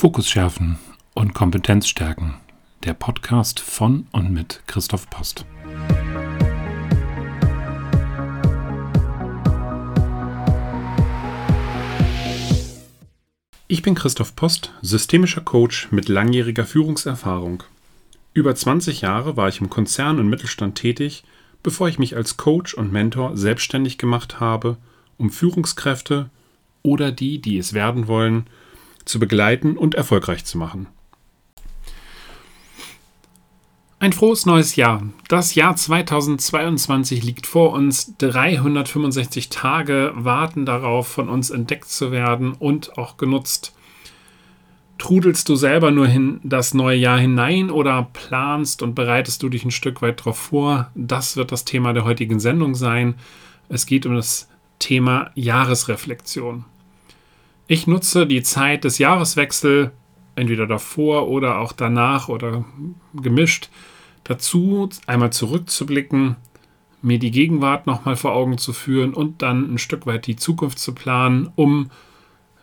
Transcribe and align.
Fokus 0.00 0.30
schärfen 0.30 0.78
und 1.12 1.34
Kompetenz 1.34 1.86
stärken. 1.86 2.40
Der 2.84 2.94
Podcast 2.94 3.60
von 3.60 4.06
und 4.12 4.32
mit 4.32 4.62
Christoph 4.66 5.10
Post. 5.10 5.44
Ich 13.68 13.82
bin 13.82 13.94
Christoph 13.94 14.34
Post, 14.34 14.72
systemischer 14.80 15.42
Coach 15.42 15.88
mit 15.90 16.08
langjähriger 16.08 16.64
Führungserfahrung. 16.64 17.62
Über 18.32 18.54
20 18.54 19.02
Jahre 19.02 19.36
war 19.36 19.48
ich 19.48 19.60
im 19.60 19.68
Konzern 19.68 20.18
und 20.18 20.30
Mittelstand 20.30 20.76
tätig, 20.76 21.24
bevor 21.62 21.90
ich 21.90 21.98
mich 21.98 22.16
als 22.16 22.38
Coach 22.38 22.72
und 22.72 22.90
Mentor 22.90 23.36
selbstständig 23.36 23.98
gemacht 23.98 24.40
habe, 24.40 24.78
um 25.18 25.28
Führungskräfte 25.28 26.30
oder 26.82 27.12
die, 27.12 27.38
die 27.42 27.58
es 27.58 27.74
werden 27.74 28.06
wollen, 28.08 28.46
zu 29.10 29.18
begleiten 29.18 29.76
und 29.76 29.94
erfolgreich 29.94 30.44
zu 30.44 30.56
machen. 30.58 30.86
Ein 34.02 34.14
frohes 34.14 34.46
neues 34.46 34.76
Jahr. 34.76 35.02
Das 35.28 35.54
Jahr 35.54 35.76
2022 35.76 37.22
liegt 37.22 37.46
vor 37.46 37.72
uns. 37.72 38.16
365 38.16 39.50
Tage 39.50 40.12
warten 40.14 40.64
darauf, 40.64 41.06
von 41.06 41.28
uns 41.28 41.50
entdeckt 41.50 41.90
zu 41.90 42.10
werden 42.10 42.52
und 42.52 42.96
auch 42.96 43.18
genutzt. 43.18 43.76
Trudelst 44.96 45.50
du 45.50 45.54
selber 45.54 45.90
nur 45.90 46.06
in 46.06 46.40
das 46.42 46.72
neue 46.72 46.96
Jahr 46.96 47.18
hinein 47.18 47.70
oder 47.70 48.08
planst 48.12 48.82
und 48.82 48.94
bereitest 48.94 49.42
du 49.42 49.50
dich 49.50 49.66
ein 49.66 49.70
Stück 49.70 50.00
weit 50.00 50.20
darauf 50.20 50.38
vor? 50.38 50.90
Das 50.94 51.36
wird 51.36 51.52
das 51.52 51.66
Thema 51.66 51.92
der 51.92 52.04
heutigen 52.04 52.40
Sendung 52.40 52.74
sein. 52.74 53.16
Es 53.68 53.84
geht 53.84 54.06
um 54.06 54.14
das 54.14 54.48
Thema 54.78 55.30
Jahresreflexion. 55.34 56.64
Ich 57.70 57.86
nutze 57.86 58.26
die 58.26 58.42
Zeit 58.42 58.82
des 58.82 58.98
Jahreswechsels, 58.98 59.92
entweder 60.34 60.66
davor 60.66 61.28
oder 61.28 61.60
auch 61.60 61.70
danach 61.70 62.28
oder 62.28 62.64
gemischt, 63.14 63.68
dazu 64.24 64.88
einmal 65.06 65.32
zurückzublicken, 65.32 66.34
mir 67.00 67.20
die 67.20 67.30
Gegenwart 67.30 67.86
nochmal 67.86 68.16
vor 68.16 68.32
Augen 68.32 68.58
zu 68.58 68.72
führen 68.72 69.14
und 69.14 69.40
dann 69.40 69.72
ein 69.72 69.78
Stück 69.78 70.04
weit 70.04 70.26
die 70.26 70.34
Zukunft 70.34 70.80
zu 70.80 70.94
planen, 70.94 71.52
um 71.54 71.92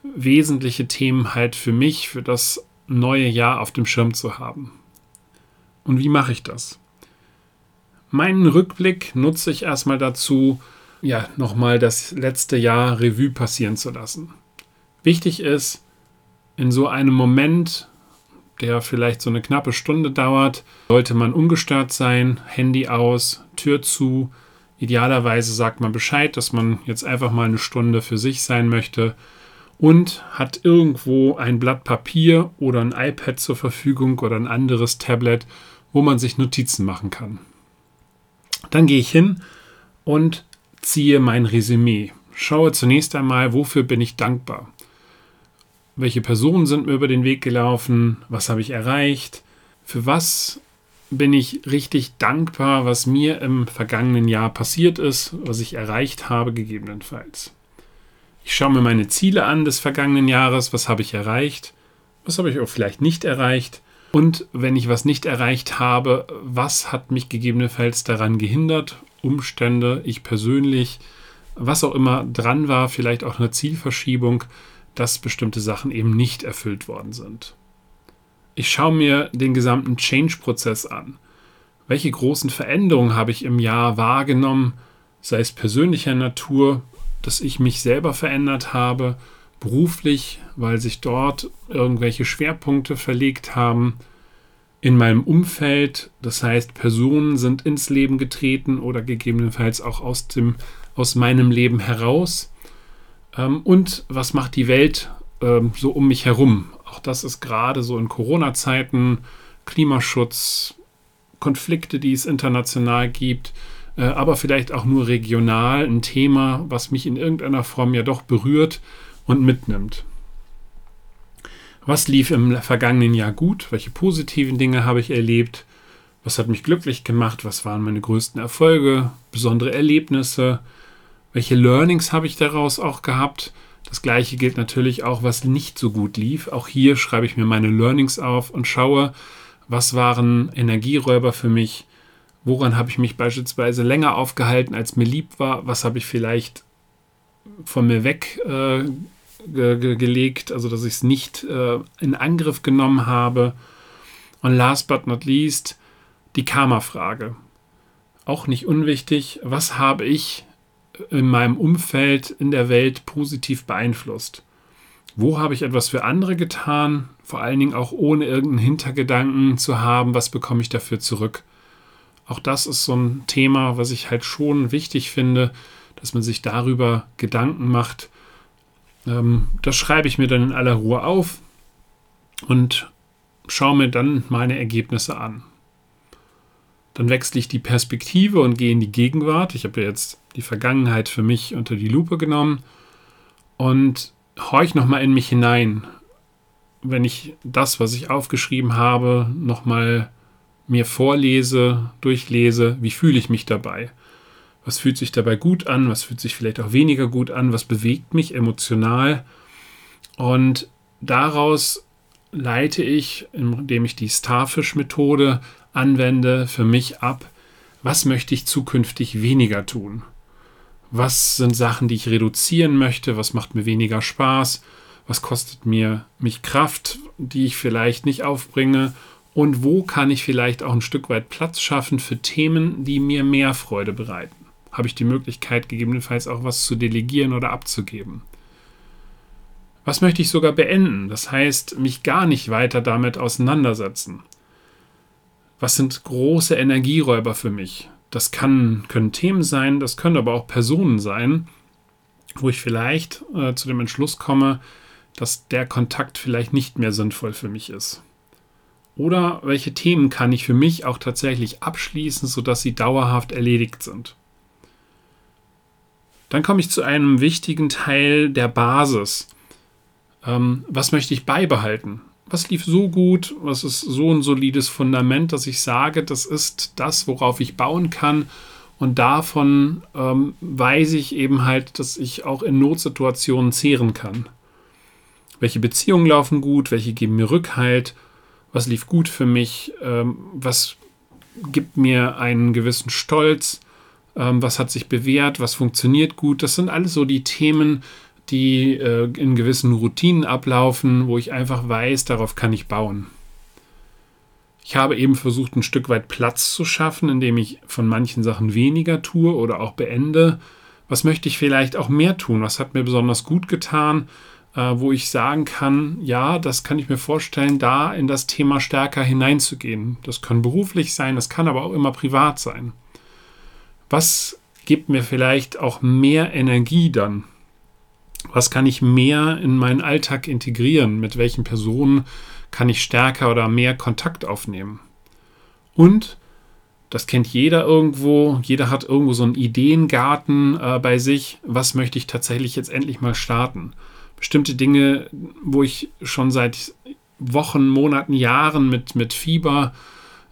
wesentliche 0.03 0.89
Themen 0.89 1.33
halt 1.33 1.55
für 1.55 1.72
mich, 1.72 2.09
für 2.09 2.22
das 2.22 2.67
neue 2.88 3.30
Jahr 3.30 3.61
auf 3.61 3.72
dem 3.72 3.85
Schirm 3.85 4.13
zu 4.13 4.39
haben. 4.39 4.73
Und 5.85 6.00
wie 6.00 6.09
mache 6.09 6.33
ich 6.33 6.44
das? 6.44 6.81
Meinen 8.11 8.45
Rückblick 8.45 9.16
nutze 9.16 9.52
ich 9.52 9.63
erstmal 9.63 10.00
dazu, 10.00 10.59
ja, 11.02 11.30
nochmal 11.38 11.80
das 11.80 12.11
letzte 12.11 12.58
Jahr 12.58 13.00
Revue 13.00 13.30
passieren 13.30 13.78
zu 13.78 13.89
lassen. 13.91 14.33
Wichtig 15.03 15.40
ist, 15.40 15.84
in 16.58 16.72
so 16.72 16.88
einem 16.88 17.14
Moment, 17.14 17.88
der 18.62 18.81
vielleicht 18.81 19.22
so 19.22 19.30
eine 19.30 19.42
knappe 19.42 19.72
Stunde 19.72 20.12
dauert, 20.12 20.64
sollte 20.90 21.14
man 21.14 21.34
ungestört 21.34 21.94
sein, 21.94 22.42
Handy 22.48 22.88
aus, 22.88 23.44
Tür 23.56 23.81
zu. 23.81 24.31
Idealerweise 24.80 25.53
sagt 25.53 25.80
man 25.80 25.92
Bescheid, 25.92 26.36
dass 26.36 26.52
man 26.52 26.80
jetzt 26.86 27.03
einfach 27.03 27.31
mal 27.31 27.45
eine 27.45 27.59
Stunde 27.59 28.02
für 28.02 28.18
sich 28.18 28.42
sein 28.42 28.68
möchte 28.68 29.16
und 29.78 30.23
hat 30.31 30.62
irgendwo 30.64 31.36
ein 31.36 31.59
Blatt 31.59 31.84
Papier 31.84 32.52
oder 32.58 32.81
ein 32.81 32.94
iPad 32.98 33.40
zur 33.40 33.56
Verfügung 33.56 34.18
oder 34.20 34.36
ein 34.36 34.48
anderes 34.48 34.98
Tablet, 34.98 35.45
wo 35.94 36.02
man 36.02 36.18
sich 36.18 36.40
Notizen 36.40 36.86
machen 36.86 37.12
kann. 37.12 37.38
Dann 38.72 38.88
gehe 38.88 39.00
ich 39.00 39.09
hin 39.09 39.42
und 40.03 40.45
ziehe 40.81 41.20
mein 41.20 41.45
Resümee. 41.45 42.12
Schaue 42.34 42.72
zunächst 42.72 43.16
einmal, 43.16 43.53
wofür 43.53 43.84
bin 43.84 44.02
ich 44.02 44.16
dankbar 44.16 44.72
welche 45.98 46.22
Personen 46.22 46.66
sind 46.66 46.86
mir 46.86 46.94
über 46.94 47.08
den 47.08 47.23
Weg 47.23 47.42
gelaufen, 47.42 48.17
was 48.30 48.50
habe 48.50 48.62
ich 48.62 48.70
erreicht, 48.70 49.44
für 49.84 50.06
was 50.06 50.62
bin 51.09 51.34
ich 51.34 51.62
richtig 51.66 52.12
dankbar, 52.18 52.85
was 52.85 53.06
mir 53.06 53.41
im 53.41 53.68
vergangenen 53.68 54.28
Jahr 54.28 54.53
passiert 54.53 55.00
ist, 55.00 55.36
was 55.44 55.59
ich 55.59 55.74
erreicht 55.74 56.30
habe 56.30 56.53
gegebenenfalls. 56.53 57.53
Ich 58.46 58.56
schaue 58.56 58.72
mir 58.72 58.81
meine 58.81 59.07
Ziele 59.07 59.46
an 59.46 59.66
des 59.66 59.80
vergangenen 59.80 60.28
Jahres, 60.28 60.72
was 60.72 60.88
habe 60.88 61.02
ich 61.02 61.13
erreicht, 61.13 61.74
was 62.25 62.38
habe 62.38 62.50
ich 62.50 62.59
auch 62.59 62.69
vielleicht 62.69 63.02
nicht 63.02 63.25
erreicht? 63.25 63.81
Und 64.12 64.46
wenn 64.53 64.75
ich 64.75 64.88
was 64.88 65.06
nicht 65.06 65.25
erreicht 65.25 65.80
habe, 65.80 66.28
was 66.44 66.91
hat 66.91 67.12
mich 67.12 67.30
gegebenenfalls 67.30 68.03
daran 68.03 68.38
gehindert, 68.38 68.97
Umstände, 69.22 70.02
ich 70.06 70.24
persönlich, 70.24 71.00
was 71.56 71.84
auch 71.84 71.96
immer 71.96 72.25
dran 72.25 72.68
war, 72.68 72.90
vielleicht 72.90 73.24
auch 73.24 73.40
eine 73.40 73.52
Zielverschiebung, 73.52 74.44
dass 75.00 75.19
bestimmte 75.19 75.62
Sachen 75.62 75.91
eben 75.91 76.16
nicht 76.16 76.44
erfüllt 76.44 76.88
worden 76.88 77.13
sind. 77.13 77.56
Ich 78.56 78.69
schaue 78.72 78.94
mir 78.94 79.30
den 79.34 79.53
gesamten 79.53 79.97
Change-Prozess 79.97 80.88
an. 80.88 81.18
Welche 81.88 82.09
großen 82.09 82.50
Veränderungen 82.50 83.16
habe 83.16 83.31
ich 83.31 83.46
im 83.46 83.59
Jahr 83.59 83.97
wahrgenommen, 83.97 84.74
sei 85.22 85.40
es 85.40 85.52
persönlicher 85.52 86.16
Natur, 86.16 86.81
dass 87.22 87.40
ich 87.40 87.59
mich 87.59 87.81
selber 87.81 88.13
verändert 88.13 88.74
habe, 88.74 89.18
beruflich, 89.59 90.40
weil 90.56 90.80
sich 90.80 91.02
dort 91.02 91.50
irgendwelche 91.68 92.25
Schwerpunkte 92.25 92.97
verlegt 92.97 93.56
haben, 93.56 93.97
in 94.81 94.97
meinem 94.97 95.24
Umfeld, 95.24 96.12
das 96.22 96.44
heißt 96.44 96.74
Personen 96.74 97.38
sind 97.38 97.63
ins 97.63 97.90
Leben 97.90 98.18
getreten 98.18 98.80
oder 98.80 99.02
gegebenenfalls 99.02 99.81
auch 99.81 100.02
aus, 100.02 100.28
dem, 100.28 100.56
aus 100.96 101.16
meinem 101.16 101.52
Leben 101.52 101.80
heraus 101.80 102.52
ähm, 103.38 103.62
und 103.62 104.06
was 104.09 104.34
macht 104.34 104.56
die 104.56 104.68
Welt 104.68 105.09
ähm, 105.42 105.72
so 105.75 105.92
um 105.92 106.08
mich 106.08 106.25
herum? 106.25 106.70
Auch 106.86 107.00
das 107.00 107.24
ist 107.24 107.40
gerade 107.40 107.84
so 107.84 107.98
in 107.98 108.09
Corona-Zeiten, 108.09 109.20
Klimaschutz, 109.66 110.75
Konflikte, 111.40 112.00
die 112.00 112.14
es 112.14 112.25
international 112.25 113.09
gibt, 113.09 113.53
äh, 113.98 114.03
aber 114.03 114.36
vielleicht 114.36 114.72
auch 114.72 114.86
nur 114.86 115.08
regional 115.08 115.86
ein 115.86 116.02
Thema, 116.02 116.66
was 116.70 116.92
mich 116.92 117.06
in 117.06 117.18
irgendeiner 117.18 117.64
Form 117.64 117.94
ja 117.94 118.03
doch 118.03 118.22
berührt 118.22 118.81
und 119.25 119.44
mitnimmt. 119.44 120.04
Was 121.86 122.08
lief 122.08 122.31
im 122.31 122.58
vergangenen 122.62 123.14
Jahr 123.14 123.31
gut? 123.31 123.68
Welche 123.72 123.92
positiven 123.92 124.58
Dinge 124.58 124.84
habe 124.84 125.00
ich 125.00 125.09
erlebt? 125.09 125.66
Was 126.24 126.38
hat 126.38 126.50
mich 126.50 126.64
glücklich 126.64 127.06
gemacht? 127.06 127.46
Was 127.46 127.64
waren 127.64 127.81
meine 127.81 128.02
größten 128.02 128.42
Erfolge, 128.42 129.12
besondere 129.31 129.74
Erlebnisse? 129.74 130.59
Welche 131.38 131.53
Learnings 131.53 132.14
habe 132.14 132.25
ich 132.25 132.36
daraus 132.36 132.80
auch 132.80 133.03
gehabt? 133.03 133.53
Das 133.88 134.02
gleiche 134.02 134.38
gilt 134.38 134.58
natürlich 134.58 135.03
auch, 135.03 135.22
was 135.22 135.44
nicht 135.44 135.78
so 135.78 135.92
gut 135.92 136.18
lief. 136.18 136.48
Auch 136.48 136.68
hier 136.68 136.96
schreibe 136.96 137.28
ich 137.28 137.38
mir 137.38 137.46
meine 137.46 137.68
Learnings 137.68 138.18
auf 138.18 138.50
und 138.50 138.66
schaue, 138.66 139.14
was 139.68 139.94
waren 139.94 140.52
Energieräuber 140.56 141.34
für 141.34 141.48
mich, 141.48 141.86
woran 142.44 142.75
habe 142.75 142.90
ich 142.90 142.98
mich 142.98 143.18
beispielsweise 143.18 143.84
länger 143.84 144.16
aufgehalten, 144.16 144.74
als 144.74 144.96
mir 144.96 145.03
lieb 145.03 145.38
war, 145.38 145.68
was 145.68 145.86
habe 145.86 146.00
ich 146.00 146.08
vielleicht 146.08 146.64
von 147.66 147.86
mir 147.86 148.04
weg 148.04 148.42
äh, 148.44 148.86
also 150.50 150.69
dass 150.69 150.84
ich 150.86 150.94
es 150.94 151.04
nicht 151.04 151.44
äh, 151.44 151.78
in 152.00 152.16
Angriff 152.16 152.64
genommen 152.64 153.06
habe. 153.06 153.54
Und 154.42 154.56
last 154.56 154.88
but 154.88 155.06
not 155.06 155.24
least, 155.25 155.78
die 156.36 156.46
Karma-Frage. 156.46 157.36
Auch 158.25 158.48
nicht 158.48 158.66
unwichtig, 158.66 159.40
was 159.44 159.78
habe 159.78 160.04
ich 160.04 160.47
in 161.09 161.28
meinem 161.28 161.58
Umfeld, 161.58 162.31
in 162.31 162.52
der 162.52 162.69
Welt 162.69 163.06
positiv 163.06 163.66
beeinflusst? 163.66 164.44
Wo 165.16 165.40
habe 165.40 165.53
ich 165.53 165.63
etwas 165.63 165.90
für 165.90 166.03
andere 166.03 166.35
getan? 166.35 167.09
Vor 167.24 167.41
allen 167.41 167.59
Dingen 167.59 167.74
auch 167.74 167.91
ohne 167.91 168.25
irgendeinen 168.25 168.59
Hintergedanken 168.59 169.57
zu 169.57 169.80
haben, 169.80 170.13
was 170.13 170.30
bekomme 170.30 170.62
ich 170.62 170.69
dafür 170.69 171.00
zurück? 171.00 171.44
Auch 172.28 172.40
das 172.40 172.68
ist 172.68 172.86
so 172.86 172.96
ein 172.96 173.24
Thema, 173.25 173.78
was 173.78 173.91
ich 173.91 174.12
halt 174.12 174.24
schon 174.24 174.72
wichtig 174.72 175.12
finde, 175.12 175.52
dass 175.96 176.13
man 176.13 176.22
sich 176.22 176.41
darüber 176.41 177.07
Gedanken 177.18 177.68
macht. 177.69 178.09
Ähm, 179.07 179.47
das 179.62 179.75
schreibe 179.75 180.07
ich 180.07 180.18
mir 180.18 180.27
dann 180.27 180.44
in 180.44 180.51
aller 180.51 180.74
Ruhe 180.74 181.04
auf 181.04 181.39
und 182.48 182.92
schaue 183.48 183.75
mir 183.75 183.89
dann 183.89 184.24
meine 184.30 184.57
Ergebnisse 184.60 185.18
an. 185.18 185.44
Dann 186.97 187.09
wechsle 187.09 187.38
ich 187.38 187.47
die 187.47 187.59
Perspektive 187.59 188.41
und 188.41 188.57
gehe 188.57 188.71
in 188.71 188.79
die 188.79 188.91
Gegenwart. 188.91 189.53
Ich 189.53 189.65
habe 189.65 189.81
ja 189.81 189.88
jetzt 189.88 190.19
die 190.35 190.41
Vergangenheit 190.41 191.09
für 191.09 191.21
mich 191.21 191.53
unter 191.53 191.75
die 191.75 191.89
Lupe 191.89 192.17
genommen 192.17 192.63
und 193.55 194.13
horch 194.39 194.73
nochmal 194.73 195.03
in 195.03 195.13
mich 195.13 195.29
hinein. 195.29 195.85
Wenn 196.81 197.05
ich 197.05 197.35
das, 197.44 197.79
was 197.79 197.94
ich 197.94 198.09
aufgeschrieben 198.09 198.77
habe, 198.77 199.29
nochmal 199.31 200.09
mir 200.67 200.85
vorlese, 200.85 201.91
durchlese, 202.01 202.79
wie 202.81 202.89
fühle 202.89 203.19
ich 203.19 203.29
mich 203.29 203.45
dabei? 203.45 203.91
Was 204.65 204.79
fühlt 204.79 204.97
sich 204.97 205.11
dabei 205.11 205.35
gut 205.35 205.67
an? 205.67 205.89
Was 205.89 206.01
fühlt 206.01 206.19
sich 206.19 206.35
vielleicht 206.35 206.59
auch 206.59 206.73
weniger 206.73 207.09
gut 207.09 207.29
an? 207.29 207.53
Was 207.53 207.63
bewegt 207.63 208.15
mich 208.15 208.33
emotional? 208.33 209.23
Und 210.15 210.67
daraus 210.99 211.85
leite 212.31 212.81
ich, 212.81 213.27
indem 213.33 213.85
ich 213.85 213.95
die 213.95 214.09
Starfish-Methode 214.09 215.41
anwende, 215.74 216.48
für 216.48 216.64
mich 216.64 217.00
ab, 217.00 217.30
was 217.84 218.06
möchte 218.06 218.34
ich 218.34 218.46
zukünftig 218.46 219.22
weniger 219.22 219.66
tun? 219.66 220.04
Was 220.92 221.36
sind 221.36 221.56
Sachen, 221.56 221.88
die 221.88 221.96
ich 221.96 222.08
reduzieren 222.08 222.78
möchte? 222.78 223.18
Was 223.18 223.34
macht 223.34 223.56
mir 223.56 223.66
weniger 223.66 224.02
Spaß? 224.02 224.62
was 225.08 225.22
kostet 225.22 225.66
mir 225.66 226.06
mich 226.19 226.42
Kraft, 226.42 227.00
die 227.18 227.46
ich 227.46 227.56
vielleicht 227.56 228.06
nicht 228.06 228.24
aufbringe 228.24 228.94
und 229.34 229.64
wo 229.64 229.84
kann 229.84 230.12
ich 230.12 230.24
vielleicht 230.24 230.62
auch 230.62 230.74
ein 230.74 230.81
Stück 230.81 231.10
weit 231.10 231.30
Platz 231.30 231.60
schaffen 231.62 232.00
für 232.00 232.18
Themen, 232.18 232.84
die 232.84 233.00
mir 233.00 233.24
mehr 233.24 233.54
Freude 233.54 233.94
bereiten. 233.94 234.36
Habe 234.72 234.88
ich 234.88 234.96
die 234.96 235.06
Möglichkeit, 235.06 235.69
gegebenenfalls 235.69 236.28
auch 236.28 236.44
was 236.44 236.66
zu 236.66 236.75
delegieren 236.75 237.34
oder 237.34 237.52
abzugeben. 237.52 238.22
Was 239.86 240.02
möchte 240.02 240.22
ich 240.22 240.30
sogar 240.30 240.52
beenden? 240.52 241.08
Das 241.08 241.31
heißt, 241.31 241.80
mich 241.80 242.04
gar 242.04 242.25
nicht 242.25 242.50
weiter 242.50 242.81
damit 242.81 243.18
auseinandersetzen. 243.18 244.24
Was 245.59 245.75
sind 245.75 246.04
große 246.04 246.56
Energieräuber 246.56 247.33
für 247.33 247.50
mich? 247.50 247.89
Das 248.12 248.31
kann, 248.31 248.86
können 248.88 249.12
Themen 249.12 249.44
sein, 249.44 249.80
das 249.80 249.98
können 249.98 250.18
aber 250.18 250.33
auch 250.33 250.48
Personen 250.48 251.00
sein, 251.00 251.48
wo 252.36 252.50
ich 252.50 252.62
vielleicht 252.62 253.24
äh, 253.33 253.54
zu 253.56 253.68
dem 253.68 253.80
Entschluss 253.80 254.18
komme, 254.18 254.62
dass 255.15 255.48
der 255.48 255.65
Kontakt 255.65 256.18
vielleicht 256.18 256.54
nicht 256.54 256.77
mehr 256.77 256.92
sinnvoll 256.92 257.33
für 257.33 257.50
mich 257.50 257.69
ist. 257.69 258.04
Oder 258.95 259.42
welche 259.44 259.74
Themen 259.74 260.09
kann 260.09 260.31
ich 260.31 260.45
für 260.45 260.54
mich 260.54 260.86
auch 260.86 260.98
tatsächlich 260.98 261.62
abschließen, 261.62 262.27
sodass 262.27 262.62
sie 262.62 262.74
dauerhaft 262.74 263.31
erledigt 263.31 263.83
sind. 263.83 264.15
Dann 266.30 266.44
komme 266.44 266.59
ich 266.59 266.69
zu 266.69 266.81
einem 266.81 267.19
wichtigen 267.19 267.69
Teil 267.69 268.30
der 268.30 268.48
Basis. 268.48 269.27
Ähm, 270.25 270.65
was 270.68 270.92
möchte 270.92 271.13
ich 271.13 271.25
beibehalten? 271.25 272.01
Was 272.29 272.50
lief 272.50 272.65
so 272.65 272.89
gut? 272.89 273.35
Was 273.41 273.63
ist 273.63 273.81
so 273.81 274.13
ein 274.13 274.21
solides 274.21 274.68
Fundament, 274.68 275.31
dass 275.31 275.47
ich 275.47 275.62
sage, 275.62 276.03
das 276.03 276.25
ist 276.25 276.74
das, 276.75 277.07
worauf 277.07 277.39
ich 277.39 277.56
bauen 277.56 277.89
kann 277.89 278.27
und 278.79 279.00
davon 279.00 279.83
ähm, 279.95 280.35
weiß 280.41 280.94
ich 280.94 281.15
eben 281.15 281.45
halt, 281.45 281.79
dass 281.79 281.97
ich 281.97 282.25
auch 282.25 282.44
in 282.44 282.59
Notsituationen 282.59 283.51
zehren 283.51 283.94
kann. 283.94 284.29
Welche 285.39 285.59
Beziehungen 285.59 286.06
laufen 286.06 286.41
gut, 286.41 286.71
welche 286.71 286.94
geben 286.94 287.15
mir 287.15 287.31
Rückhalt, 287.31 287.95
was 288.53 288.68
lief 288.68 288.88
gut 288.88 289.09
für 289.09 289.25
mich, 289.25 289.73
ähm, 289.81 290.18
was 290.33 290.75
gibt 291.51 291.77
mir 291.77 292.18
einen 292.18 292.53
gewissen 292.53 292.89
Stolz, 292.89 293.62
ähm, 294.15 294.41
was 294.41 294.59
hat 294.59 294.71
sich 294.71 294.88
bewährt, 294.88 295.39
was 295.39 295.56
funktioniert 295.56 296.15
gut. 296.15 296.44
Das 296.44 296.56
sind 296.56 296.69
alles 296.69 296.94
so 296.94 297.06
die 297.06 297.23
Themen, 297.23 297.83
die 298.29 298.75
äh, 298.75 299.09
in 299.18 299.35
gewissen 299.35 299.74
Routinen 299.74 300.25
ablaufen, 300.25 301.07
wo 301.07 301.18
ich 301.18 301.31
einfach 301.31 301.68
weiß, 301.68 302.06
darauf 302.06 302.35
kann 302.35 302.53
ich 302.53 302.68
bauen. 302.68 303.07
Ich 304.63 304.75
habe 304.75 304.97
eben 304.97 305.15
versucht, 305.15 305.56
ein 305.56 305.63
Stück 305.63 305.88
weit 305.88 306.09
Platz 306.09 306.53
zu 306.53 306.65
schaffen, 306.65 307.07
indem 307.07 307.38
ich 307.38 307.59
von 307.68 307.88
manchen 307.88 308.24
Sachen 308.24 308.53
weniger 308.53 309.01
tue 309.01 309.33
oder 309.33 309.62
auch 309.62 309.74
beende. 309.74 310.39
Was 310.89 311.03
möchte 311.06 311.29
ich 311.29 311.38
vielleicht 311.38 311.77
auch 311.77 311.88
mehr 311.88 312.18
tun? 312.18 312.41
Was 312.41 312.59
hat 312.59 312.74
mir 312.74 312.83
besonders 312.83 313.24
gut 313.24 313.47
getan? 313.47 314.09
Äh, 314.57 314.80
wo 314.80 314.91
ich 314.91 315.09
sagen 315.09 315.45
kann, 315.45 316.00
ja, 316.01 316.39
das 316.39 316.63
kann 316.63 316.80
ich 316.80 316.89
mir 316.89 316.97
vorstellen, 316.97 317.59
da 317.59 317.94
in 317.94 318.07
das 318.07 318.25
Thema 318.25 318.59
stärker 318.59 319.03
hineinzugehen. 319.03 319.97
Das 320.01 320.23
kann 320.23 320.41
beruflich 320.41 320.95
sein, 320.95 321.15
das 321.15 321.30
kann 321.30 321.47
aber 321.47 321.63
auch 321.63 321.73
immer 321.73 321.91
privat 321.91 322.39
sein. 322.39 322.73
Was 323.89 324.39
gibt 324.65 324.89
mir 324.89 325.03
vielleicht 325.03 325.59
auch 325.59 325.83
mehr 325.83 326.33
Energie 326.33 326.91
dann? 326.91 327.23
Was 328.34 328.52
kann 328.52 328.66
ich 328.66 328.81
mehr 328.81 329.38
in 329.38 329.58
meinen 329.58 329.81
Alltag 329.81 330.28
integrieren? 330.28 331.00
Mit 331.00 331.18
welchen 331.18 331.44
Personen 331.44 332.06
kann 332.52 332.69
ich 332.69 332.81
stärker 332.81 333.31
oder 333.31 333.48
mehr 333.48 333.75
Kontakt 333.75 334.25
aufnehmen. 334.25 334.80
Und, 335.75 336.18
das 336.90 337.06
kennt 337.06 337.28
jeder 337.28 337.66
irgendwo, 337.66 338.40
jeder 338.44 338.69
hat 338.69 338.84
irgendwo 338.84 339.14
so 339.14 339.24
einen 339.24 339.36
Ideengarten 339.36 340.58
äh, 340.60 340.80
bei 340.80 340.98
sich, 340.98 341.40
was 341.44 341.74
möchte 341.74 341.98
ich 341.98 342.08
tatsächlich 342.08 342.56
jetzt 342.56 342.69
endlich 342.69 343.02
mal 343.02 343.14
starten. 343.14 343.74
Bestimmte 344.16 344.56
Dinge, 344.56 345.10
wo 345.44 345.64
ich 345.64 345.90
schon 346.02 346.31
seit 346.31 346.74
Wochen, 347.19 347.68
Monaten, 347.68 348.14
Jahren 348.14 348.69
mit, 348.69 348.96
mit 348.96 349.14
Fieber, 349.14 349.74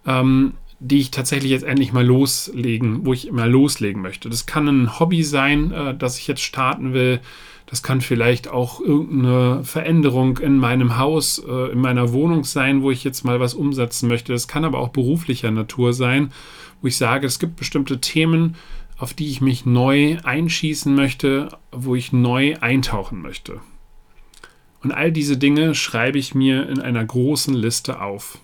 ähm, 0.06 0.54
die 0.80 1.00
ich 1.00 1.12
tatsächlich 1.12 1.52
jetzt 1.52 1.66
endlich 1.66 1.94
mal 1.94 2.06
loslegen, 2.06 3.06
wo 3.06 3.14
ich 3.14 3.32
mal 3.32 3.50
loslegen 3.50 4.02
möchte. 4.02 4.30
Das 4.30 4.46
kann 4.46 4.68
ein 4.68 5.00
Hobby 5.00 5.24
sein, 5.24 5.72
äh, 5.72 5.96
das 5.96 6.18
ich 6.18 6.28
jetzt 6.28 6.42
starten 6.42 6.94
will. 6.94 7.20
Das 7.65 7.81
kann 7.81 8.01
vielleicht 8.01 8.47
auch 8.47 8.79
irgendeine 8.79 9.63
Veränderung 9.63 10.38
in 10.38 10.57
meinem 10.57 10.97
Haus, 10.97 11.39
äh, 11.39 11.71
in 11.71 11.79
meiner 11.79 12.13
Wohnung 12.13 12.44
sein, 12.44 12.83
wo 12.83 12.91
ich 12.91 13.03
jetzt 13.03 13.23
mal 13.23 13.39
was 13.39 13.56
umsetzen 13.56 14.07
möchte. 14.07 14.33
Das 14.33 14.47
kann 14.47 14.65
aber 14.65 14.79
auch 14.79 14.89
beruflicher 14.89 15.50
Natur 15.50 15.94
sein, 15.94 16.31
wo 16.81 16.88
ich 16.88 16.97
sage, 16.97 17.25
es 17.25 17.39
gibt 17.39 17.56
bestimmte 17.56 18.00
Themen, 18.01 18.56
auf 18.97 19.13
die 19.13 19.29
ich 19.29 19.41
mich 19.41 19.65
neu 19.65 20.17
einschießen 20.23 20.94
möchte, 20.94 21.50
wo 21.71 21.95
ich 21.95 22.13
neu 22.13 22.56
eintauchen 22.62 23.21
möchte. 23.21 23.59
Und 24.83 24.91
all 24.91 25.12
diese 25.12 25.38
Dinge 25.38 25.73
schreibe 25.73 26.19
ich 26.19 26.35
mir 26.35 26.69
in 26.69 26.79
einer 26.79 27.03
großen 27.03 27.56
Liste 27.56 28.00
auf. 28.00 28.38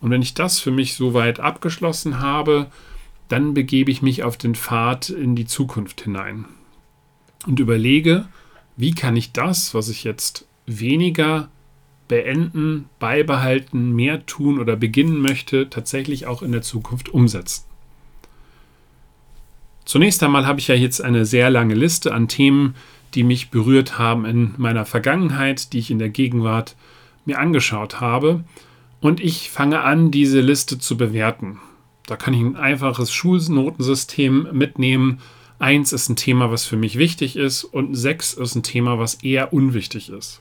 Und 0.00 0.10
wenn 0.10 0.22
ich 0.22 0.34
das 0.34 0.60
für 0.60 0.70
mich 0.70 0.94
soweit 0.94 1.40
abgeschlossen 1.40 2.20
habe, 2.20 2.70
dann 3.28 3.52
begebe 3.54 3.90
ich 3.90 4.02
mich 4.02 4.22
auf 4.22 4.36
den 4.36 4.54
Pfad 4.54 5.10
in 5.10 5.34
die 5.34 5.46
Zukunft 5.46 6.02
hinein 6.02 6.46
und 7.46 7.60
überlege, 7.60 8.28
wie 8.76 8.92
kann 8.92 9.16
ich 9.16 9.32
das, 9.32 9.74
was 9.74 9.88
ich 9.88 10.04
jetzt 10.04 10.46
weniger 10.66 11.48
beenden, 12.08 12.88
beibehalten, 12.98 13.92
mehr 13.92 14.26
tun 14.26 14.58
oder 14.58 14.76
beginnen 14.76 15.20
möchte, 15.20 15.70
tatsächlich 15.70 16.26
auch 16.26 16.42
in 16.42 16.50
der 16.50 16.62
Zukunft 16.62 17.08
umsetzen. 17.08 17.64
Zunächst 19.84 20.22
einmal 20.22 20.46
habe 20.46 20.60
ich 20.60 20.68
ja 20.68 20.74
jetzt 20.74 21.00
eine 21.02 21.24
sehr 21.24 21.50
lange 21.50 21.74
Liste 21.74 22.12
an 22.12 22.28
Themen, 22.28 22.74
die 23.14 23.22
mich 23.22 23.50
berührt 23.50 23.98
haben 23.98 24.24
in 24.24 24.54
meiner 24.56 24.84
Vergangenheit, 24.84 25.72
die 25.72 25.78
ich 25.78 25.90
in 25.90 25.98
der 25.98 26.10
Gegenwart 26.10 26.76
mir 27.24 27.38
angeschaut 27.38 28.00
habe. 28.00 28.44
Und 29.00 29.20
ich 29.20 29.50
fange 29.50 29.80
an, 29.80 30.10
diese 30.10 30.40
Liste 30.40 30.78
zu 30.78 30.96
bewerten. 30.96 31.58
Da 32.06 32.16
kann 32.16 32.34
ich 32.34 32.40
ein 32.40 32.56
einfaches 32.56 33.12
Schulnotensystem 33.12 34.48
mitnehmen, 34.52 35.20
Eins 35.60 35.92
ist 35.92 36.08
ein 36.08 36.16
Thema, 36.16 36.50
was 36.50 36.64
für 36.64 36.76
mich 36.76 36.96
wichtig 36.96 37.36
ist 37.36 37.64
und 37.64 37.94
sechs 37.94 38.32
ist 38.32 38.54
ein 38.54 38.62
Thema, 38.62 38.98
was 38.98 39.14
eher 39.22 39.52
unwichtig 39.52 40.08
ist. 40.08 40.40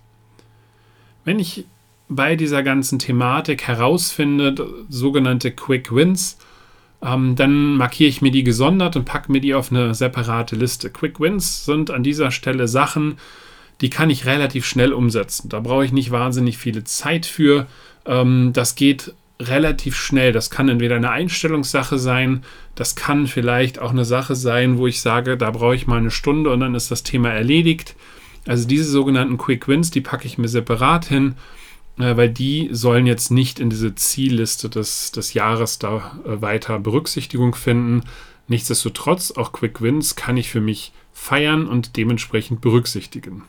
Wenn 1.25 1.39
ich 1.39 1.65
bei 2.07 2.37
dieser 2.37 2.63
ganzen 2.63 2.99
Thematik 2.99 3.67
herausfinde, 3.67 4.55
sogenannte 4.87 5.51
Quick 5.51 5.93
Wins, 5.93 6.37
ähm, 7.01 7.35
dann 7.35 7.75
markiere 7.75 8.09
ich 8.09 8.21
mir 8.21 8.31
die 8.31 8.45
gesondert 8.45 8.95
und 8.95 9.03
packe 9.03 9.29
mir 9.29 9.41
die 9.41 9.53
auf 9.53 9.71
eine 9.71 9.93
separate 9.93 10.55
Liste. 10.55 10.89
Quick 10.89 11.19
Wins 11.19 11.65
sind 11.65 11.91
an 11.91 12.01
dieser 12.01 12.31
Stelle 12.31 12.69
Sachen, 12.69 13.17
die 13.81 13.89
kann 13.89 14.09
ich 14.09 14.25
relativ 14.25 14.65
schnell 14.65 14.93
umsetzen. 14.93 15.49
Da 15.49 15.59
brauche 15.59 15.83
ich 15.83 15.91
nicht 15.91 16.11
wahnsinnig 16.11 16.57
viele 16.57 16.85
Zeit 16.85 17.25
für. 17.25 17.67
Ähm, 18.05 18.51
das 18.53 18.75
geht 18.75 19.13
relativ 19.41 19.95
schnell. 19.95 20.31
Das 20.31 20.49
kann 20.49 20.69
entweder 20.69 20.95
eine 20.95 21.11
Einstellungssache 21.11 21.97
sein, 21.97 22.43
das 22.75 22.95
kann 22.95 23.27
vielleicht 23.27 23.79
auch 23.79 23.91
eine 23.91 24.05
Sache 24.05 24.35
sein, 24.35 24.77
wo 24.77 24.87
ich 24.87 25.01
sage, 25.01 25.37
da 25.37 25.51
brauche 25.51 25.75
ich 25.75 25.87
mal 25.87 25.97
eine 25.97 26.11
Stunde 26.11 26.51
und 26.51 26.59
dann 26.59 26.75
ist 26.75 26.91
das 26.91 27.03
Thema 27.03 27.29
erledigt. 27.29 27.95
Also 28.47 28.67
diese 28.67 28.89
sogenannten 28.89 29.37
Quick 29.37 29.67
Wins, 29.67 29.91
die 29.91 30.01
packe 30.01 30.25
ich 30.25 30.37
mir 30.37 30.47
separat 30.47 31.05
hin, 31.05 31.35
äh, 31.97 32.15
weil 32.17 32.29
die 32.29 32.69
sollen 32.71 33.05
jetzt 33.05 33.31
nicht 33.31 33.59
in 33.59 33.69
diese 33.69 33.95
Zielliste 33.95 34.69
des, 34.69 35.11
des 35.11 35.33
Jahres 35.33 35.79
da 35.79 36.19
äh, 36.25 36.41
weiter 36.41 36.79
Berücksichtigung 36.79 37.55
finden. 37.55 38.03
Nichtsdestotrotz, 38.47 39.31
auch 39.31 39.51
Quick 39.51 39.81
Wins 39.81 40.15
kann 40.15 40.37
ich 40.37 40.49
für 40.49 40.61
mich 40.61 40.91
feiern 41.13 41.67
und 41.67 41.97
dementsprechend 41.97 42.61
berücksichtigen. 42.61 43.43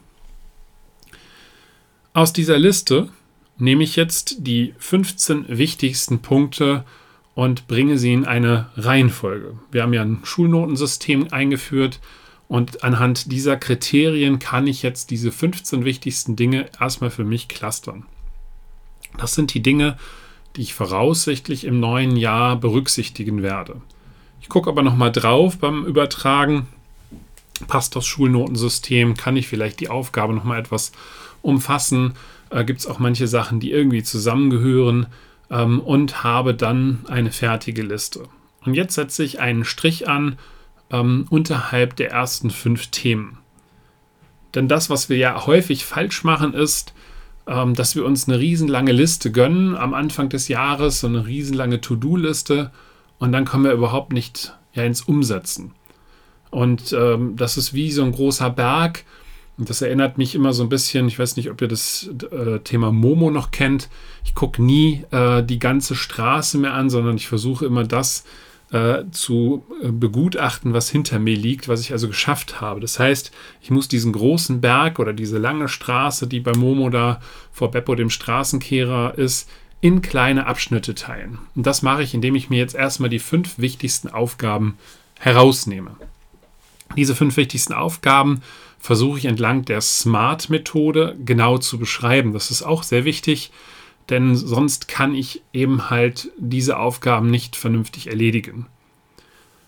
Aus 2.12 2.32
dieser 2.32 2.58
Liste 2.58 3.08
nehme 3.60 3.84
ich 3.84 3.96
jetzt 3.96 4.46
die 4.46 4.74
15 4.78 5.46
wichtigsten 5.48 6.20
Punkte 6.20 6.84
und 7.34 7.66
bringe 7.68 7.98
sie 7.98 8.12
in 8.12 8.24
eine 8.24 8.68
Reihenfolge. 8.76 9.58
Wir 9.70 9.82
haben 9.82 9.92
ja 9.92 10.02
ein 10.02 10.20
Schulnotensystem 10.24 11.28
eingeführt 11.30 12.00
und 12.48 12.82
anhand 12.82 13.30
dieser 13.30 13.56
Kriterien 13.56 14.38
kann 14.38 14.66
ich 14.66 14.82
jetzt 14.82 15.10
diese 15.10 15.30
15 15.30 15.84
wichtigsten 15.84 16.36
Dinge 16.36 16.66
erstmal 16.78 17.10
für 17.10 17.24
mich 17.24 17.48
clustern. 17.48 18.04
Das 19.18 19.34
sind 19.34 19.54
die 19.54 19.62
Dinge, 19.62 19.96
die 20.56 20.62
ich 20.62 20.74
voraussichtlich 20.74 21.64
im 21.64 21.80
neuen 21.80 22.16
Jahr 22.16 22.56
berücksichtigen 22.56 23.42
werde. 23.42 23.80
Ich 24.40 24.48
gucke 24.48 24.68
aber 24.68 24.82
nochmal 24.82 25.12
drauf 25.12 25.58
beim 25.58 25.84
Übertragen. 25.84 26.66
Passt 27.68 27.94
das 27.94 28.06
Schulnotensystem? 28.06 29.16
Kann 29.16 29.36
ich 29.36 29.46
vielleicht 29.46 29.80
die 29.80 29.90
Aufgabe 29.90 30.34
nochmal 30.34 30.58
etwas 30.58 30.92
umfassen? 31.42 32.14
Äh, 32.50 32.64
gibt 32.64 32.80
es 32.80 32.86
auch 32.86 32.98
manche 32.98 33.26
Sachen, 33.26 33.60
die 33.60 33.72
irgendwie 33.72 34.02
zusammengehören 34.02 35.06
ähm, 35.50 35.80
und 35.80 36.22
habe 36.22 36.54
dann 36.54 37.00
eine 37.08 37.32
fertige 37.32 37.82
Liste. 37.82 38.24
Und 38.64 38.74
jetzt 38.74 38.94
setze 38.94 39.24
ich 39.24 39.40
einen 39.40 39.64
Strich 39.64 40.08
an 40.08 40.38
ähm, 40.90 41.26
unterhalb 41.30 41.96
der 41.96 42.10
ersten 42.10 42.50
fünf 42.50 42.88
Themen. 42.88 43.38
Denn 44.54 44.68
das, 44.68 44.90
was 44.90 45.08
wir 45.08 45.16
ja 45.16 45.46
häufig 45.46 45.84
falsch 45.84 46.24
machen, 46.24 46.54
ist, 46.54 46.92
ähm, 47.46 47.74
dass 47.74 47.94
wir 47.94 48.04
uns 48.04 48.28
eine 48.28 48.38
riesenlange 48.38 48.92
Liste 48.92 49.30
gönnen 49.30 49.76
am 49.76 49.94
Anfang 49.94 50.28
des 50.28 50.48
Jahres, 50.48 51.00
so 51.00 51.06
eine 51.06 51.26
riesenlange 51.26 51.80
To-Do-Liste 51.80 52.70
und 53.18 53.32
dann 53.32 53.44
kommen 53.44 53.64
wir 53.64 53.72
überhaupt 53.72 54.12
nicht 54.12 54.54
ja, 54.72 54.82
ins 54.84 55.02
Umsetzen. 55.02 55.72
Und 56.50 56.92
ähm, 56.92 57.36
das 57.36 57.56
ist 57.56 57.74
wie 57.74 57.92
so 57.92 58.02
ein 58.02 58.12
großer 58.12 58.50
Berg 58.50 59.04
das 59.68 59.82
erinnert 59.82 60.16
mich 60.16 60.34
immer 60.34 60.52
so 60.52 60.62
ein 60.62 60.68
bisschen, 60.68 61.08
ich 61.08 61.18
weiß 61.18 61.36
nicht, 61.36 61.50
ob 61.50 61.60
ihr 61.60 61.68
das 61.68 62.08
äh, 62.30 62.60
Thema 62.60 62.92
Momo 62.92 63.30
noch 63.30 63.50
kennt. 63.50 63.88
Ich 64.24 64.34
gucke 64.34 64.62
nie 64.62 65.04
äh, 65.10 65.42
die 65.42 65.58
ganze 65.58 65.94
Straße 65.94 66.56
mehr 66.58 66.74
an, 66.74 66.88
sondern 66.88 67.16
ich 67.16 67.28
versuche 67.28 67.66
immer 67.66 67.84
das 67.84 68.24
äh, 68.72 69.04
zu 69.10 69.64
äh, 69.82 69.90
begutachten, 69.90 70.72
was 70.72 70.88
hinter 70.88 71.18
mir 71.18 71.36
liegt, 71.36 71.68
was 71.68 71.80
ich 71.80 71.92
also 71.92 72.06
geschafft 72.08 72.60
habe. 72.60 72.80
Das 72.80 72.98
heißt, 72.98 73.32
ich 73.60 73.70
muss 73.70 73.88
diesen 73.88 74.12
großen 74.12 74.60
Berg 74.60 74.98
oder 74.98 75.12
diese 75.12 75.38
lange 75.38 75.68
Straße, 75.68 76.26
die 76.26 76.40
bei 76.40 76.52
Momo 76.54 76.88
da 76.88 77.20
vor 77.52 77.70
Beppo 77.70 77.94
dem 77.94 78.10
Straßenkehrer 78.10 79.18
ist, 79.18 79.48
in 79.80 80.02
kleine 80.02 80.46
Abschnitte 80.46 80.94
teilen. 80.94 81.38
Und 81.54 81.66
das 81.66 81.82
mache 81.82 82.02
ich, 82.02 82.14
indem 82.14 82.34
ich 82.34 82.50
mir 82.50 82.58
jetzt 82.58 82.74
erstmal 82.74 83.10
die 83.10 83.18
fünf 83.18 83.58
wichtigsten 83.58 84.08
Aufgaben 84.08 84.76
herausnehme. 85.18 85.96
Diese 86.96 87.14
fünf 87.14 87.36
wichtigsten 87.36 87.72
Aufgaben 87.72 88.42
versuche 88.80 89.18
ich 89.18 89.26
entlang 89.26 89.64
der 89.66 89.82
SMART-Methode 89.82 91.16
genau 91.24 91.58
zu 91.58 91.78
beschreiben. 91.78 92.32
Das 92.32 92.50
ist 92.50 92.62
auch 92.62 92.82
sehr 92.82 93.04
wichtig, 93.04 93.52
denn 94.08 94.34
sonst 94.34 94.88
kann 94.88 95.14
ich 95.14 95.42
eben 95.52 95.90
halt 95.90 96.32
diese 96.38 96.78
Aufgaben 96.78 97.30
nicht 97.30 97.56
vernünftig 97.56 98.08
erledigen. 98.08 98.66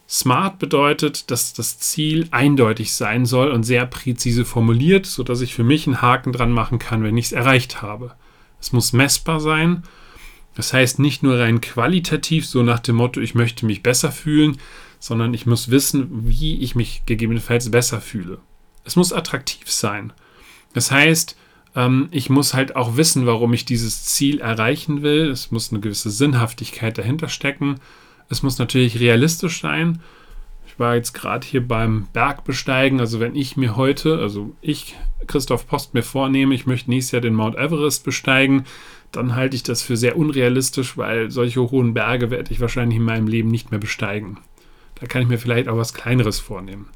SMART 0.08 0.58
bedeutet, 0.58 1.30
dass 1.30 1.52
das 1.52 1.78
Ziel 1.78 2.26
eindeutig 2.32 2.94
sein 2.94 3.24
soll 3.24 3.50
und 3.50 3.62
sehr 3.64 3.86
präzise 3.86 4.44
formuliert, 4.44 5.06
sodass 5.06 5.40
ich 5.42 5.54
für 5.54 5.64
mich 5.64 5.86
einen 5.86 6.02
Haken 6.02 6.32
dran 6.32 6.50
machen 6.50 6.78
kann, 6.78 7.04
wenn 7.04 7.16
ich 7.16 7.26
es 7.26 7.32
erreicht 7.32 7.82
habe. 7.82 8.14
Es 8.60 8.72
muss 8.72 8.92
messbar 8.92 9.40
sein. 9.40 9.84
Das 10.54 10.72
heißt 10.72 10.98
nicht 10.98 11.22
nur 11.22 11.38
rein 11.38 11.60
qualitativ, 11.60 12.46
so 12.46 12.62
nach 12.62 12.80
dem 12.80 12.96
Motto, 12.96 13.20
ich 13.20 13.34
möchte 13.34 13.64
mich 13.64 13.82
besser 13.82 14.10
fühlen, 14.10 14.58
sondern 14.98 15.32
ich 15.32 15.46
muss 15.46 15.70
wissen, 15.70 16.08
wie 16.28 16.58
ich 16.60 16.74
mich 16.74 17.02
gegebenenfalls 17.06 17.70
besser 17.70 18.00
fühle 18.00 18.40
es 18.84 18.96
muss 18.96 19.12
attraktiv 19.12 19.70
sein. 19.70 20.12
Das 20.74 20.90
heißt, 20.90 21.36
ähm, 21.76 22.08
ich 22.10 22.30
muss 22.30 22.54
halt 22.54 22.76
auch 22.76 22.96
wissen, 22.96 23.26
warum 23.26 23.52
ich 23.52 23.64
dieses 23.64 24.04
Ziel 24.04 24.40
erreichen 24.40 25.02
will. 25.02 25.30
Es 25.30 25.50
muss 25.50 25.70
eine 25.70 25.80
gewisse 25.80 26.10
Sinnhaftigkeit 26.10 26.98
dahinter 26.98 27.28
stecken. 27.28 27.76
Es 28.28 28.42
muss 28.42 28.58
natürlich 28.58 29.00
realistisch 29.00 29.60
sein. 29.60 30.00
Ich 30.66 30.78
war 30.78 30.94
jetzt 30.94 31.12
gerade 31.12 31.46
hier 31.46 31.66
beim 31.66 32.06
Bergbesteigen. 32.12 33.00
Also 33.00 33.20
wenn 33.20 33.36
ich 33.36 33.56
mir 33.56 33.76
heute, 33.76 34.18
also 34.18 34.54
ich, 34.62 34.96
Christoph 35.26 35.66
Post, 35.66 35.94
mir 35.94 36.02
vornehme, 36.02 36.54
ich 36.54 36.66
möchte 36.66 36.90
nächstes 36.90 37.12
Jahr 37.12 37.20
den 37.20 37.34
Mount 37.34 37.56
Everest 37.56 38.04
besteigen, 38.04 38.64
dann 39.12 39.36
halte 39.36 39.54
ich 39.54 39.62
das 39.62 39.82
für 39.82 39.98
sehr 39.98 40.16
unrealistisch, 40.16 40.96
weil 40.96 41.30
solche 41.30 41.60
hohen 41.60 41.92
Berge 41.92 42.30
werde 42.30 42.50
ich 42.50 42.60
wahrscheinlich 42.60 42.96
in 42.96 43.04
meinem 43.04 43.26
Leben 43.26 43.50
nicht 43.50 43.70
mehr 43.70 43.80
besteigen. 43.80 44.38
Da 44.98 45.06
kann 45.06 45.20
ich 45.20 45.28
mir 45.28 45.38
vielleicht 45.38 45.68
auch 45.68 45.76
was 45.76 45.92
Kleineres 45.92 46.40
vornehmen 46.40 46.86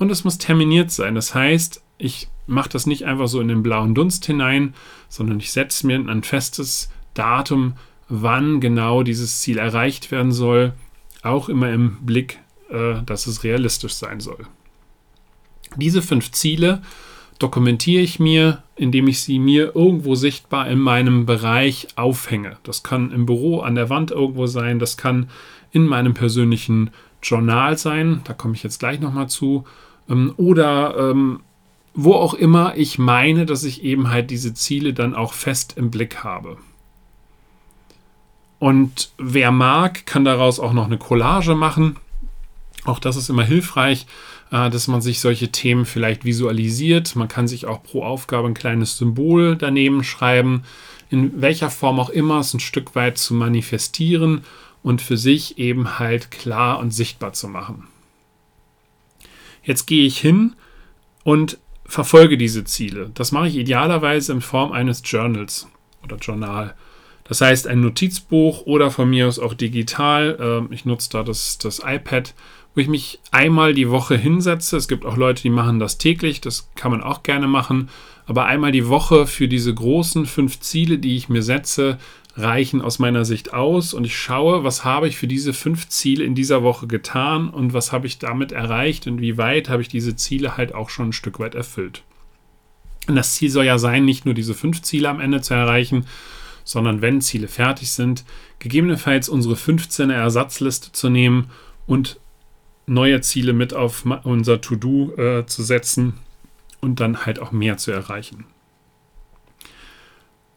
und 0.00 0.10
es 0.10 0.24
muss 0.24 0.38
terminiert 0.38 0.90
sein. 0.90 1.14
Das 1.14 1.34
heißt, 1.34 1.82
ich 1.98 2.28
mache 2.46 2.70
das 2.70 2.86
nicht 2.86 3.04
einfach 3.04 3.28
so 3.28 3.40
in 3.40 3.48
den 3.48 3.62
blauen 3.62 3.94
Dunst 3.94 4.24
hinein, 4.24 4.74
sondern 5.08 5.38
ich 5.38 5.52
setze 5.52 5.86
mir 5.86 5.96
ein 5.96 6.24
festes 6.24 6.90
Datum, 7.14 7.74
wann 8.08 8.60
genau 8.60 9.02
dieses 9.04 9.40
Ziel 9.40 9.58
erreicht 9.58 10.10
werden 10.10 10.32
soll, 10.32 10.72
auch 11.22 11.48
immer 11.48 11.70
im 11.70 11.98
Blick, 12.00 12.40
äh, 12.70 13.02
dass 13.04 13.26
es 13.26 13.44
realistisch 13.44 13.92
sein 13.92 14.20
soll. 14.20 14.46
Diese 15.76 16.02
fünf 16.02 16.32
Ziele 16.32 16.82
dokumentiere 17.38 18.02
ich 18.02 18.18
mir, 18.18 18.62
indem 18.76 19.06
ich 19.06 19.20
sie 19.20 19.38
mir 19.38 19.76
irgendwo 19.76 20.14
sichtbar 20.14 20.68
in 20.68 20.78
meinem 20.78 21.26
Bereich 21.26 21.88
aufhänge. 21.96 22.56
Das 22.62 22.82
kann 22.82 23.12
im 23.12 23.26
Büro 23.26 23.60
an 23.60 23.74
der 23.74 23.90
Wand 23.90 24.10
irgendwo 24.10 24.46
sein, 24.46 24.78
das 24.78 24.96
kann 24.96 25.28
in 25.72 25.86
meinem 25.86 26.14
persönlichen 26.14 26.90
Journal 27.22 27.76
sein, 27.76 28.22
da 28.24 28.32
komme 28.32 28.54
ich 28.54 28.62
jetzt 28.62 28.78
gleich 28.78 28.98
nochmal 28.98 29.28
zu, 29.28 29.64
ähm, 30.10 30.34
oder 30.36 30.96
ähm, 30.98 31.40
wo 31.94 32.14
auch 32.14 32.34
immer 32.34 32.76
ich 32.76 32.98
meine, 32.98 33.46
dass 33.46 33.64
ich 33.64 33.82
eben 33.82 34.10
halt 34.10 34.30
diese 34.30 34.54
Ziele 34.54 34.92
dann 34.92 35.14
auch 35.14 35.32
fest 35.32 35.74
im 35.76 35.90
Blick 35.90 36.22
habe. 36.22 36.58
Und 38.58 39.10
wer 39.16 39.50
mag, 39.50 40.04
kann 40.04 40.24
daraus 40.24 40.60
auch 40.60 40.74
noch 40.74 40.84
eine 40.84 40.98
Collage 40.98 41.54
machen. 41.54 41.96
Auch 42.84 42.98
das 42.98 43.16
ist 43.16 43.30
immer 43.30 43.42
hilfreich, 43.42 44.06
äh, 44.50 44.70
dass 44.70 44.86
man 44.86 45.00
sich 45.00 45.20
solche 45.20 45.50
Themen 45.50 45.86
vielleicht 45.86 46.24
visualisiert. 46.24 47.16
Man 47.16 47.28
kann 47.28 47.48
sich 47.48 47.66
auch 47.66 47.82
pro 47.82 48.04
Aufgabe 48.04 48.48
ein 48.48 48.54
kleines 48.54 48.98
Symbol 48.98 49.56
daneben 49.56 50.04
schreiben, 50.04 50.62
in 51.08 51.40
welcher 51.40 51.70
Form 51.70 51.98
auch 51.98 52.10
immer 52.10 52.38
es 52.38 52.54
ein 52.54 52.60
Stück 52.60 52.94
weit 52.94 53.18
zu 53.18 53.34
manifestieren 53.34 54.44
und 54.82 55.02
für 55.02 55.16
sich 55.16 55.58
eben 55.58 55.98
halt 55.98 56.30
klar 56.30 56.78
und 56.78 56.92
sichtbar 56.92 57.32
zu 57.32 57.48
machen. 57.48 57.89
Jetzt 59.62 59.86
gehe 59.86 60.06
ich 60.06 60.18
hin 60.18 60.54
und 61.24 61.58
verfolge 61.84 62.38
diese 62.38 62.64
Ziele. 62.64 63.10
Das 63.14 63.32
mache 63.32 63.48
ich 63.48 63.56
idealerweise 63.56 64.32
in 64.32 64.40
Form 64.40 64.72
eines 64.72 65.02
Journals 65.04 65.68
oder 66.02 66.16
Journal. 66.16 66.74
Das 67.24 67.40
heißt 67.40 67.66
ein 67.68 67.80
Notizbuch 67.80 68.62
oder 68.66 68.90
von 68.90 69.08
mir 69.10 69.28
aus 69.28 69.38
auch 69.38 69.54
digital. 69.54 70.36
Ähm, 70.40 70.68
ich 70.72 70.84
nutze 70.84 71.10
da 71.10 71.22
das, 71.22 71.58
das 71.58 71.80
iPad, 71.84 72.34
wo 72.74 72.80
ich 72.80 72.88
mich 72.88 73.20
einmal 73.30 73.74
die 73.74 73.90
Woche 73.90 74.16
hinsetze. 74.16 74.76
Es 74.76 74.88
gibt 74.88 75.04
auch 75.04 75.16
Leute, 75.16 75.42
die 75.42 75.50
machen 75.50 75.78
das 75.78 75.98
täglich. 75.98 76.40
Das 76.40 76.70
kann 76.74 76.90
man 76.90 77.02
auch 77.02 77.22
gerne 77.22 77.46
machen. 77.46 77.88
Aber 78.30 78.46
einmal 78.46 78.70
die 78.70 78.86
Woche 78.86 79.26
für 79.26 79.48
diese 79.48 79.74
großen 79.74 80.24
fünf 80.24 80.60
Ziele, 80.60 80.98
die 80.98 81.16
ich 81.16 81.28
mir 81.28 81.42
setze, 81.42 81.98
reichen 82.36 82.80
aus 82.80 83.00
meiner 83.00 83.24
Sicht 83.24 83.52
aus 83.52 83.92
und 83.92 84.04
ich 84.04 84.16
schaue, 84.16 84.62
was 84.62 84.84
habe 84.84 85.08
ich 85.08 85.16
für 85.16 85.26
diese 85.26 85.52
fünf 85.52 85.88
Ziele 85.88 86.22
in 86.22 86.36
dieser 86.36 86.62
Woche 86.62 86.86
getan 86.86 87.50
und 87.50 87.72
was 87.72 87.90
habe 87.90 88.06
ich 88.06 88.20
damit 88.20 88.52
erreicht 88.52 89.08
und 89.08 89.20
wie 89.20 89.36
weit 89.36 89.68
habe 89.68 89.82
ich 89.82 89.88
diese 89.88 90.14
Ziele 90.14 90.56
halt 90.56 90.76
auch 90.76 90.90
schon 90.90 91.08
ein 91.08 91.12
Stück 91.12 91.40
weit 91.40 91.56
erfüllt. 91.56 92.04
Und 93.08 93.16
das 93.16 93.34
Ziel 93.34 93.50
soll 93.50 93.64
ja 93.64 93.78
sein, 93.78 94.04
nicht 94.04 94.26
nur 94.26 94.34
diese 94.34 94.54
fünf 94.54 94.80
Ziele 94.82 95.08
am 95.08 95.18
Ende 95.18 95.40
zu 95.40 95.54
erreichen, 95.54 96.06
sondern 96.62 97.02
wenn 97.02 97.20
Ziele 97.20 97.48
fertig 97.48 97.90
sind, 97.90 98.24
gegebenenfalls 98.60 99.28
unsere 99.28 99.56
15er 99.56 100.12
Ersatzliste 100.12 100.92
zu 100.92 101.08
nehmen 101.08 101.50
und 101.88 102.20
neue 102.86 103.22
Ziele 103.22 103.54
mit 103.54 103.74
auf 103.74 104.04
unser 104.22 104.60
To-Do 104.60 105.14
äh, 105.16 105.46
zu 105.46 105.64
setzen 105.64 106.14
und 106.80 107.00
dann 107.00 107.26
halt 107.26 107.38
auch 107.38 107.52
mehr 107.52 107.76
zu 107.76 107.90
erreichen. 107.90 108.46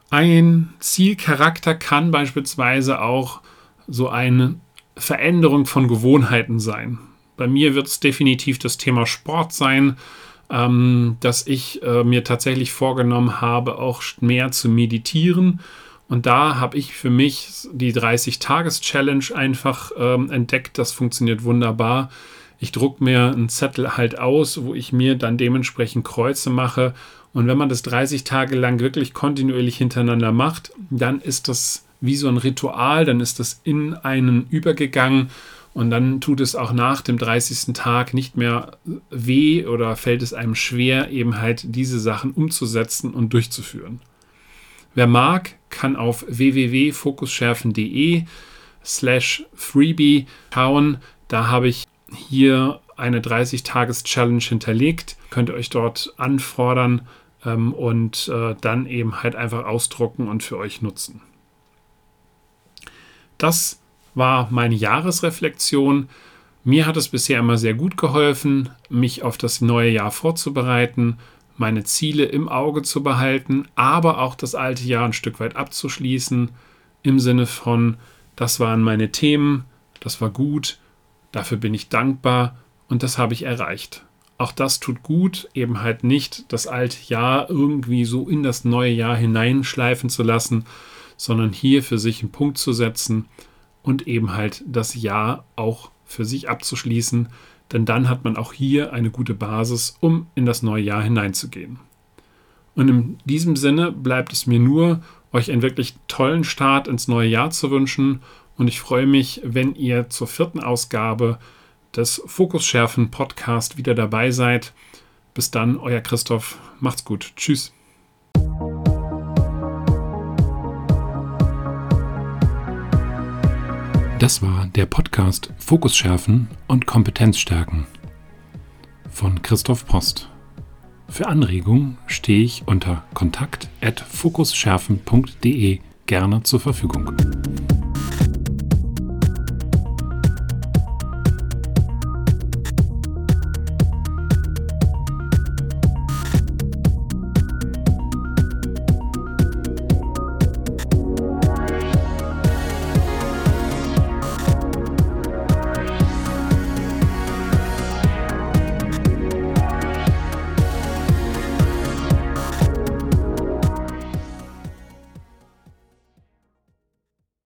Ein 0.09 0.73
Zielcharakter 0.79 1.73
kann 1.73 2.11
beispielsweise 2.11 3.01
auch 3.01 3.41
so 3.87 4.09
eine 4.09 4.55
Veränderung 4.95 5.65
von 5.65 5.87
Gewohnheiten 5.87 6.59
sein. 6.59 6.99
Bei 7.35 7.47
mir 7.47 7.73
wird 7.73 7.87
es 7.87 7.99
definitiv 7.99 8.59
das 8.59 8.77
Thema 8.77 9.07
Sport 9.07 9.53
sein, 9.53 9.97
ähm, 10.49 11.17
dass 11.19 11.47
ich 11.47 11.81
äh, 11.81 12.03
mir 12.03 12.23
tatsächlich 12.23 12.71
vorgenommen 12.71 13.41
habe, 13.41 13.79
auch 13.79 14.03
mehr 14.19 14.51
zu 14.51 14.69
meditieren. 14.69 15.61
Und 16.07 16.27
da 16.27 16.59
habe 16.59 16.77
ich 16.77 16.93
für 16.93 17.09
mich 17.09 17.67
die 17.71 17.93
30-Tages-Challenge 17.93 19.25
einfach 19.33 19.91
ähm, 19.97 20.29
entdeckt. 20.29 20.77
Das 20.77 20.91
funktioniert 20.91 21.43
wunderbar. 21.43 22.11
Ich 22.63 22.71
drucke 22.71 23.03
mir 23.03 23.33
einen 23.33 23.49
Zettel 23.49 23.97
halt 23.97 24.17
aus, 24.17 24.63
wo 24.63 24.73
ich 24.73 24.93
mir 24.93 25.15
dann 25.15 25.37
dementsprechend 25.37 26.05
Kreuze 26.05 26.49
mache 26.49 26.93
und 27.33 27.45
wenn 27.45 27.57
man 27.57 27.67
das 27.67 27.81
30 27.81 28.23
Tage 28.23 28.55
lang 28.55 28.79
wirklich 28.79 29.13
kontinuierlich 29.13 29.75
hintereinander 29.75 30.31
macht, 30.31 30.71
dann 30.89 31.19
ist 31.19 31.49
das 31.49 31.83
wie 31.99 32.15
so 32.15 32.29
ein 32.29 32.37
Ritual, 32.37 33.03
dann 33.03 33.19
ist 33.19 33.41
das 33.41 33.59
in 33.65 33.95
einen 33.95 34.47
übergegangen 34.49 35.29
und 35.73 35.89
dann 35.89 36.21
tut 36.21 36.39
es 36.39 36.55
auch 36.55 36.71
nach 36.71 37.01
dem 37.01 37.17
30. 37.17 37.73
Tag 37.73 38.13
nicht 38.13 38.37
mehr 38.37 38.77
weh 39.09 39.65
oder 39.65 39.97
fällt 39.97 40.21
es 40.21 40.33
einem 40.33 40.55
schwer, 40.55 41.09
eben 41.11 41.41
halt 41.41 41.75
diese 41.75 41.99
Sachen 41.99 42.31
umzusetzen 42.31 43.13
und 43.13 43.33
durchzuführen. 43.33 43.99
Wer 44.95 45.07
mag, 45.07 45.55
kann 45.69 45.97
auf 45.97 46.23
www.fokusschärfen.de 46.29 48.23
slash 48.85 49.43
freebie 49.53 50.27
schauen. 50.53 50.99
Da 51.27 51.47
habe 51.47 51.67
ich 51.67 51.87
hier 52.13 52.79
eine 52.95 53.19
30-Tages-Challenge 53.19 54.43
hinterlegt. 54.43 55.17
Könnt 55.29 55.49
ihr 55.49 55.55
euch 55.55 55.69
dort 55.69 56.13
anfordern 56.17 57.07
ähm, 57.45 57.73
und 57.73 58.27
äh, 58.27 58.55
dann 58.61 58.85
eben 58.85 59.23
halt 59.23 59.35
einfach 59.35 59.65
ausdrucken 59.65 60.27
und 60.27 60.43
für 60.43 60.57
euch 60.57 60.81
nutzen. 60.81 61.21
Das 63.37 63.81
war 64.15 64.47
meine 64.51 64.75
Jahresreflexion. 64.75 66.09
Mir 66.63 66.85
hat 66.85 66.97
es 66.97 67.09
bisher 67.09 67.39
immer 67.39 67.57
sehr 67.57 67.73
gut 67.73 67.97
geholfen, 67.97 68.69
mich 68.89 69.23
auf 69.23 69.37
das 69.37 69.59
neue 69.59 69.89
Jahr 69.89 70.11
vorzubereiten, 70.11 71.17
meine 71.57 71.83
Ziele 71.83 72.23
im 72.25 72.47
Auge 72.47 72.83
zu 72.83 73.03
behalten, 73.03 73.67
aber 73.75 74.19
auch 74.19 74.35
das 74.35 74.55
alte 74.55 74.83
Jahr 74.83 75.05
ein 75.05 75.13
Stück 75.13 75.39
weit 75.39 75.55
abzuschließen, 75.55 76.51
im 77.03 77.19
Sinne 77.19 77.45
von, 77.45 77.97
das 78.35 78.59
waren 78.59 78.81
meine 78.81 79.11
Themen, 79.11 79.65
das 79.99 80.21
war 80.21 80.29
gut, 80.29 80.79
dafür 81.33 81.57
bin 81.57 81.73
ich 81.73 81.89
dankbar 81.89 82.57
und 82.87 83.03
das 83.03 83.17
habe 83.17 83.33
ich 83.33 83.43
erreicht. 83.43 84.05
Auch 84.37 84.53
das 84.53 84.79
tut 84.79 85.03
gut, 85.03 85.49
eben 85.53 85.81
halt 85.81 86.03
nicht 86.03 86.51
das 86.53 86.67
alte 86.67 86.97
Jahr 87.07 87.49
irgendwie 87.49 88.05
so 88.05 88.29
in 88.29 88.41
das 88.43 88.63
neue 88.63 88.91
Jahr 88.91 89.17
hineinschleifen 89.17 90.09
zu 90.09 90.23
lassen, 90.23 90.65
sondern 91.17 91.51
hier 91.51 91.83
für 91.83 91.97
sich 91.97 92.21
einen 92.21 92.31
Punkt 92.31 92.57
zu 92.57 92.73
setzen 92.73 93.25
und 93.83 94.07
eben 94.07 94.33
halt 94.33 94.63
das 94.65 94.95
Jahr 94.95 95.45
auch 95.55 95.91
für 96.05 96.25
sich 96.25 96.49
abzuschließen. 96.49 97.27
denn 97.71 97.85
dann 97.85 98.07
hat 98.07 98.23
man 98.23 98.37
auch 98.37 98.53
hier 98.53 98.93
eine 98.93 99.09
gute 99.09 99.33
Basis, 99.33 99.97
um 99.99 100.27
in 100.35 100.45
das 100.45 100.61
neue 100.61 100.83
Jahr 100.83 101.01
hineinzugehen. 101.01 101.79
Und 102.75 102.87
in 102.87 103.17
diesem 103.25 103.55
Sinne 103.55 103.91
bleibt 103.91 104.31
es 104.33 104.45
mir 104.45 104.59
nur, 104.59 105.01
euch 105.31 105.51
einen 105.51 105.63
wirklich 105.63 105.95
tollen 106.07 106.43
Start 106.43 106.87
ins 106.87 107.07
neue 107.07 107.29
Jahr 107.29 107.49
zu 107.49 107.71
wünschen 107.71 108.21
und 108.57 108.67
ich 108.67 108.79
freue 108.79 109.05
mich, 109.05 109.41
wenn 109.43 109.75
ihr 109.75 110.09
zur 110.09 110.27
vierten 110.27 110.61
Ausgabe 110.61 111.39
des 111.95 112.21
Fokusschärfen 112.25 113.11
Podcast 113.11 113.77
wieder 113.77 113.95
dabei 113.95 114.31
seid. 114.31 114.73
Bis 115.33 115.51
dann, 115.51 115.77
euer 115.77 116.01
Christoph. 116.01 116.59
Macht's 116.79 117.05
gut. 117.05 117.33
Tschüss. 117.35 117.73
Das 124.19 124.41
war 124.41 124.67
der 124.67 124.85
Podcast 124.85 125.51
Fokus 125.57 125.95
schärfen 125.95 126.47
und 126.67 126.85
Kompetenz 126.85 127.39
stärken 127.39 127.87
von 129.13 129.41
Christoph 129.41 129.85
Post. 129.85 130.29
Für 131.07 131.27
Anregungen 131.27 131.97
stehe 132.07 132.43
ich 132.43 132.63
unter 132.65 133.05
kontakt@fokusschärfen.de 133.13 135.79
gerne 136.07 136.43
zur 136.43 136.59
Verfügung. 136.59 137.15